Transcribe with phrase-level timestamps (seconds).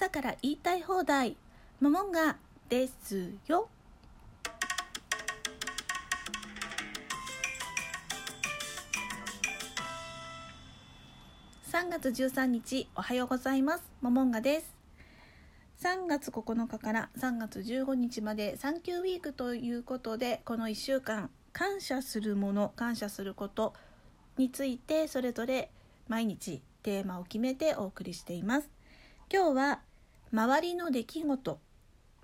[0.00, 1.36] 朝から言いたい放題
[1.78, 2.38] モモンガ
[2.70, 3.68] ですよ。
[11.70, 13.84] 3月13日おはようございます。
[14.00, 14.74] モモンガです。
[15.82, 23.74] 3月9日から3月15日まで産休ウィークということでこの1週間感謝するもの感謝すること
[24.38, 25.70] についてそれぞれ
[26.08, 28.70] 毎日テーマを決めてお送りしています。
[29.30, 29.80] 今日は
[30.32, 31.58] 周りの出来事、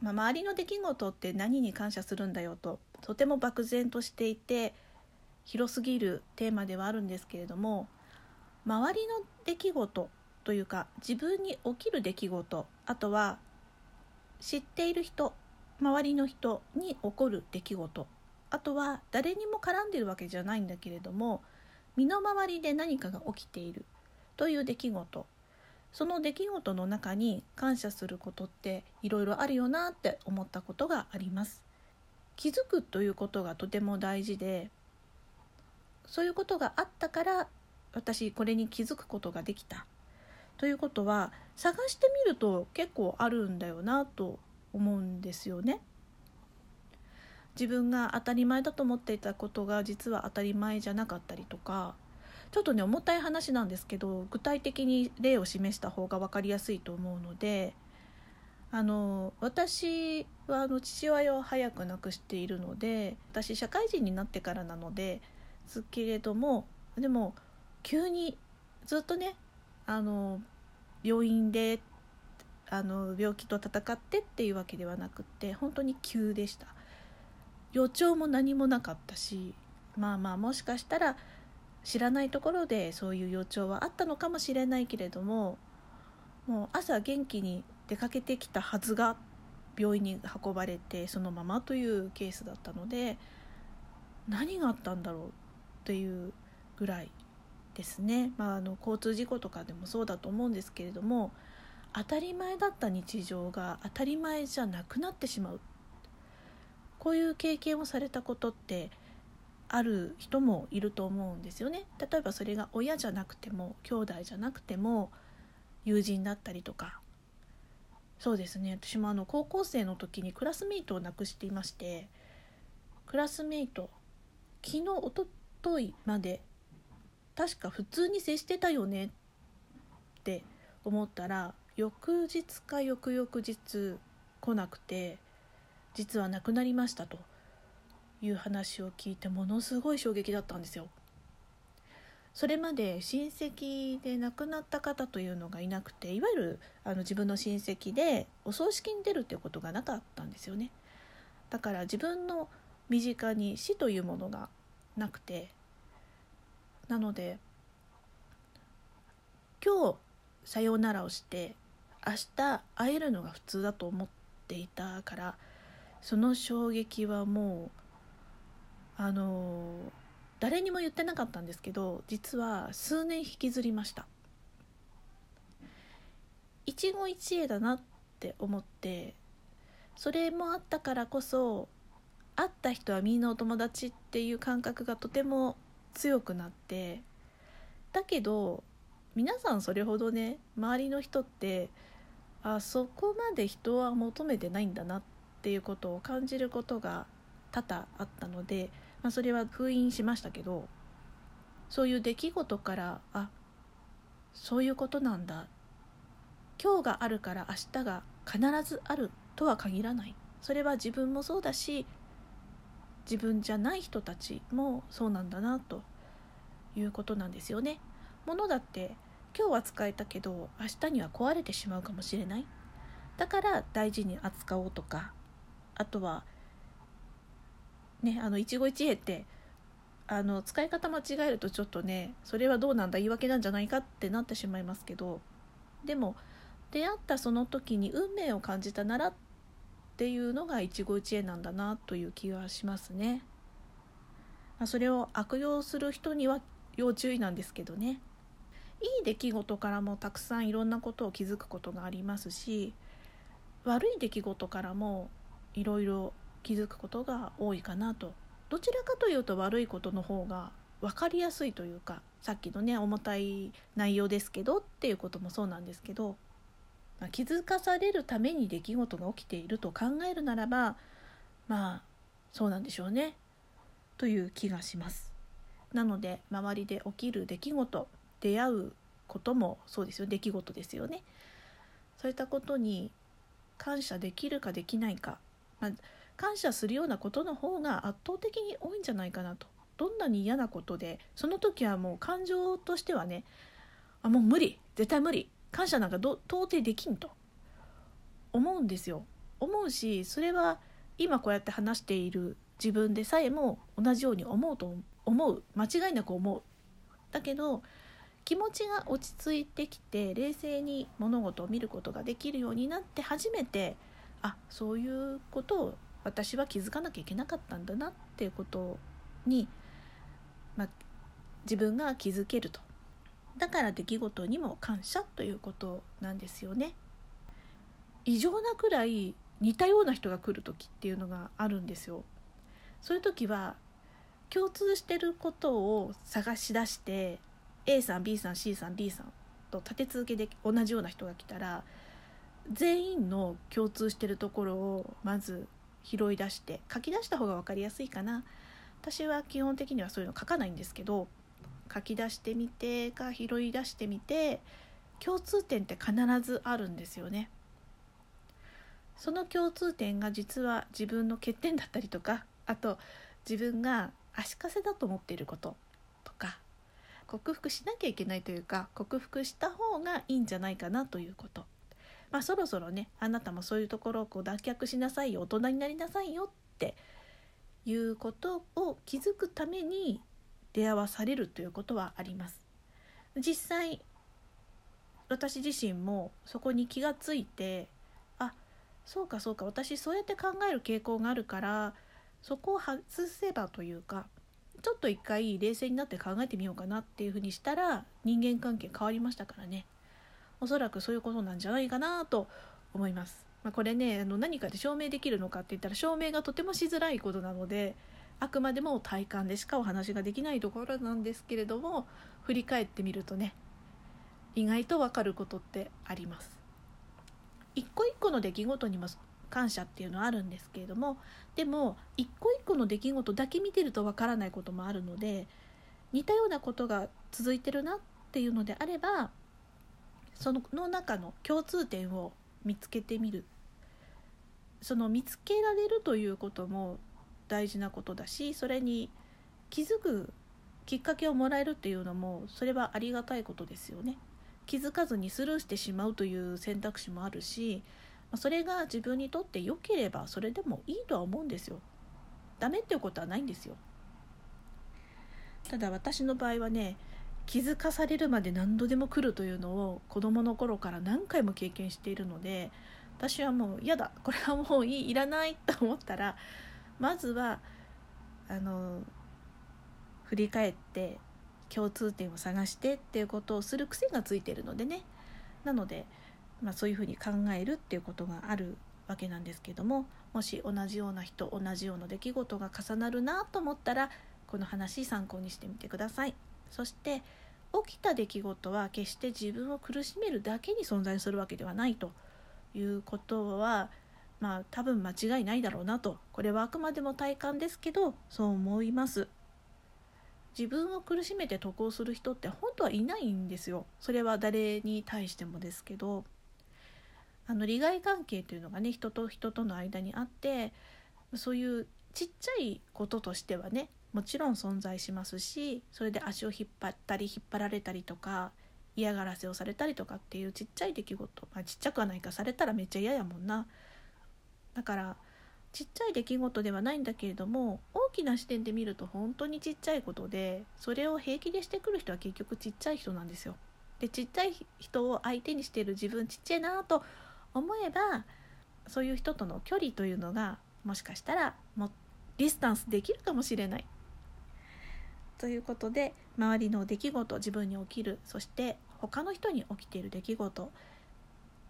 [0.01, 4.75] まあ、周りの出来事って何に感謝するんだよととても漠然としていて
[5.45, 7.89] 広すぎるテーマではあるんですけれども
[8.65, 9.15] 周りの
[9.45, 10.09] 出来事
[10.45, 13.39] というか自分に起きる出来事あとは
[14.41, 15.33] 知っている人
[15.81, 18.07] 周りの人に起こる出来事
[18.51, 21.43] あとは誰にも絡んでるわけじゃないんだけれども
[21.97, 23.85] 身の回りで何かが起きている
[24.37, 25.27] という出来事
[25.97, 31.63] その出来事の中に感謝することっていろいろあるよなって思ったことがあります
[32.37, 34.69] 気づくということがとても大事で
[36.05, 37.49] そういうことがあったから
[37.95, 39.87] 私これに気づくことができた
[40.59, 44.39] ということは探してみると結構あるんだよなと
[44.75, 45.81] 思うんですよね。
[47.59, 51.95] 自分が当たり前だと思っていたことが実は当たり前じゃなかったりとか
[52.51, 57.75] ちょっとね重たい話なんですけど具体的に例を示した方が分かりやすいと思うので
[58.71, 65.21] あの私はあの父親を早く亡くしているので私社会人になってからなので
[65.67, 66.67] すけれども
[66.99, 67.35] でも
[67.83, 68.37] 急に
[68.87, 69.35] ずっとね
[69.87, 70.41] あの
[71.03, 71.79] 病院で
[72.69, 76.67] あの病気と闘ってっていうわけではなくって本当に急でした。
[77.73, 79.53] 予兆も何もなかったし
[79.99, 81.17] まあまあもしかしたら
[81.87, 85.57] 知らないところでそういう予兆はあったのかもしれないけれども
[86.49, 89.15] もう朝元気に出かけてきたはずが
[89.79, 93.17] 病院に運ばれてそのままというケースだったので
[94.29, 95.29] 何があったんだろうっ
[95.85, 96.33] ていう
[96.77, 97.09] ぐらい
[97.77, 101.31] ですね、まあ、あの交通事故とかでもそうだと思うんですけれども
[101.95, 105.61] 当たり前だった日常が当たり前じゃなくなってしまう。
[106.99, 108.91] こういう経験をされたことって
[109.69, 111.85] ある人もいると思うんですよね。
[111.99, 115.11] 例えばそれが親じゃなくても兄弟じゃなくても
[115.85, 117.01] 友人だったりとか。
[118.19, 118.79] そうですね。
[118.81, 122.09] 私もあの高校生の時にクラスメイトを亡くしていまして
[123.07, 123.91] クラスメイト
[124.65, 125.27] 昨日おと
[125.63, 126.41] といまで
[127.37, 129.09] 確か普通に接してたよねっ
[130.25, 130.43] て
[130.85, 133.99] 思ったら翌日か翌々日
[134.41, 135.19] 来なくて
[135.95, 137.19] 実は亡くなりましたと。
[138.27, 140.89] いう話を聞いてものすごい衝撃だったんですよ。
[142.35, 150.71] それまで親戚で亡くなった方というのがいなくていわゆるあの自分の親戚でお葬式に出るっていうことがなかったんですよね。
[151.49, 152.49] だから自分の
[152.91, 154.49] 身近に死というものが
[154.97, 155.49] なくて
[156.89, 157.39] なので
[159.65, 159.97] 今日
[160.45, 161.55] さようならをして
[162.07, 164.09] 明日会えるのが普通だと思っ
[164.47, 165.35] ていたから
[166.03, 167.86] その衝撃はもう
[168.99, 169.93] あの
[170.41, 174.07] 誰にも言ってなかったんですけど実は数年引きずりました。
[176.67, 177.81] 一期一会だなっ
[178.19, 179.15] て思って
[179.95, 181.69] それもあったからこそ
[182.35, 185.57] 会った人はみんなお友達っていう感覚がとても
[185.95, 187.01] 強くなって
[187.93, 188.65] だけど
[189.15, 191.71] 皆さんそれほどね周りの人って
[192.43, 195.03] あそこまで人は求めてないんだなっ
[195.43, 197.07] ていうことを感じることが
[197.53, 198.69] 多々あったので、
[199.07, 200.67] まあ、それは封印しましたけど
[201.69, 203.29] そういう出来事からあ
[204.33, 205.47] そういうことなんだ。
[206.61, 210.17] 今日があるから明日が必ずあるとは限らない。
[210.43, 211.87] それは自分もそうだし
[213.09, 215.83] 自分じゃない人たちもそうなんだなと
[216.75, 217.79] いうことなんですよね。
[218.27, 218.97] ものだって
[219.39, 222.47] 今日は使えたけど明日には壊れてしまうかもしれない。
[223.17, 225.13] だから大事に扱おうとか
[225.77, 226.25] あとは
[228.03, 229.25] ねあの一期一会って
[230.09, 235.21] あの使い方間違えるとちょっとねそれはどうなんだ言い訳なんじゃないかってなってしまいますけど
[235.85, 236.15] でも
[236.71, 239.13] 出会ったその時に運命を感じたならっ
[239.97, 243.23] ていうのが一期一会なんだなという気がしますね。
[244.65, 246.41] それを悪用する人には
[246.77, 248.01] 要注意なんですけどね
[248.81, 252.73] いい出来事からもたくさんいろんなことを気づくことがありますし
[253.65, 255.11] 悪い出来事からも
[255.53, 256.15] いろいろ
[256.47, 258.13] 気づくことが多いかなと
[258.49, 266.17] どちらかというと悪いことの方が分かりやすいというかさっきのね重たい内容ですけどっていうこともそうなんですけど
[267.01, 270.77] まあ、気づかされるために出来事が起きていると考えるならば
[271.49, 271.83] まあ
[272.33, 273.15] そうなんでしょうね
[273.99, 275.13] という気がします。
[275.73, 277.89] なので周りで起きる出来事
[278.21, 278.73] 出会う
[279.09, 281.03] こともそうですよ出来事ですよね。
[281.99, 282.91] そういったことに
[283.59, 285.19] 感謝できるかできないか、
[285.61, 285.71] まあ、
[286.17, 289.47] 感謝するようなことの方が圧倒的に多いんじゃないかなと。
[289.77, 293.25] どんなに嫌なことでその時はもう感情としてはね
[294.03, 297.11] あもう無理絶対無理感謝なんか到底できんと。
[298.33, 299.05] 思うんですよ。
[299.41, 300.59] 思うしそれは
[300.99, 304.75] 今こうやって話している自分でさえも同じように思うと
[305.05, 305.43] 思う。
[305.55, 306.43] 間違いなく思う。
[307.13, 307.63] だけど
[308.25, 313.77] 気持ちが落ち着いてきて冷静に物事を見ることができるようになって初めて
[314.21, 315.75] あそういうことを
[316.07, 318.79] 私は気づかなきゃいけなかったんだなっていうこと
[319.27, 319.49] に、
[320.57, 320.69] まあ、
[321.43, 322.61] 自分が気づけると。
[323.37, 326.75] だから出来事にも感謝ということなんですよね。
[328.05, 332.05] 異常なくらい似たような人が来る時っていうのがあるんですよ。
[332.81, 333.57] そういう時は
[334.31, 337.19] 共通してることを探し出して
[337.67, 339.13] A さん B さん C さん D さん
[339.51, 341.65] と立て続けで同じような人が来たら
[342.53, 345.49] 全員の共通してるところをまず
[345.87, 348.25] 拾い出して書き出した方が分かりやすいかな
[348.83, 351.07] 私は基本的にはそういうの書かないんですけど
[351.73, 354.41] 書き出してみてか拾い出してみて
[355.01, 357.29] 共通点って必ずあるんですよね。
[358.97, 362.79] その共通点が実は自分の欠点だったりとかあと
[363.29, 365.55] 自分が足かせだと思っていること
[366.03, 366.39] とか
[367.07, 371.45] 克服しなきゃいけないというか克服した方がいいんじゃないかなということ。
[372.11, 376.75] まあ、そろそろねあなたもそういうところをこう脱却しなさいよ大人になりなさいよって
[377.65, 380.01] いうことを気づくために
[380.53, 382.47] 出会わされるということはあります。
[383.17, 383.81] 実際
[385.09, 387.69] 私自身もそこに気がついて
[388.19, 388.33] あ
[388.85, 391.75] そうかそうか私そうやって考える傾向があるから
[392.23, 394.07] そこを外せばというか
[394.63, 399.65] ちょっと一回冷静になって考えてみようかなっていうふうにしたら人間関係変わりましたからね
[400.41, 402.29] おそらくそういうことなんじゃないかなと
[402.75, 403.27] 思います。
[403.43, 407.77] まあ、これねあの何かで証明できるのかって言ったら証明がとてもしづらいことなので
[408.19, 411.87] あくまでも体感でしかお話ができないところなんですけれども
[412.23, 413.35] 振り返ってみるとね
[414.35, 416.37] 意外と分かることってあります。
[417.55, 418.87] 一個一個の出来事にも
[419.31, 420.99] 感謝っていうのはあるんですけれども
[421.37, 425.27] でも一個一個の出来事だけ見てるとわからないこともあるので
[425.93, 427.79] 似たようなことが続いてるなっ
[428.13, 429.11] ていうのであれば
[430.19, 432.13] そのの中の共通点を
[432.45, 433.25] 見つけてみる
[434.63, 436.79] その見つけられるということも
[437.29, 438.91] 大事なことだしそれに
[439.51, 440.13] 気づく
[440.65, 443.97] きっかけをもらえるっていうのもそれはありがたいことですよね。
[444.47, 447.63] 気づかずにスルーしてしまうという選択肢もあるし
[448.15, 451.61] それが自分にとって良ければそれでもいいとは思うんですよ。
[452.39, 453.57] ダメっていうことはないんですよ。
[455.49, 456.77] ただ私の場合はね
[457.27, 462.51] 気づかされるまで何度でも来るというのを子供の頃から何回も経験しているので
[462.99, 466.17] 私はもう嫌だこれはもういいいらないと思ったら
[466.79, 467.41] まずは
[468.29, 468.81] あの
[470.05, 470.99] 振り返って
[471.49, 474.83] 共通点を探してっていうことをする癖がついてるのでね
[475.45, 475.85] なので
[476.43, 478.57] まあ、そういうふうに考えるっていうことがある
[478.89, 483.91] わけなんですけどももし同じような人同じような出来事が重なるなと思ったら
[484.27, 486.15] この話参考にしてみてください。
[486.51, 487.03] そして
[487.65, 491.93] 起きた出来事は決して自分を苦しめるだけに存在するわけではないと。
[492.59, 493.71] いうことは
[494.19, 495.99] まあ多分間違いないだろうなと。
[496.13, 499.09] これはあくまでも体感ですけどそう思います。
[500.39, 503.67] 自分を苦しめて得をする人って本当はいないんですよ。
[503.81, 506.05] それは誰に対してもですけど。
[507.29, 510.53] あの利害関係というのがね人と人との間にあって
[511.15, 518.31] そういうちっちゃいこととしてはねもちろん存在しますしそれで足を引っ張ったり引っ張られたりとか
[518.77, 523.47] 嫌がらせをされたりとかっていうちっちゃい出来事、まあ、ちっちゃくはないかされたらめっちゃ嫌やもんな
[524.55, 524.97] だから
[525.51, 533.35] ちっちゃい出来事ではないんだけれども大きな視点で見ると本当にちっちゃいことでそれを平気でしてくる人は結局ちっちゃい人なんですよ。
[533.81, 536.83] でちっちゃい人を相手にしてる自分ちっちゃいなと
[537.33, 538.05] 思えば
[538.69, 541.71] そういう人との距離というのがもしかしたらも
[542.19, 543.65] ディスタンスできるかもしれない。
[545.19, 550.51] ということで周りの出来事自分に起きるそして他の人に起きている出来事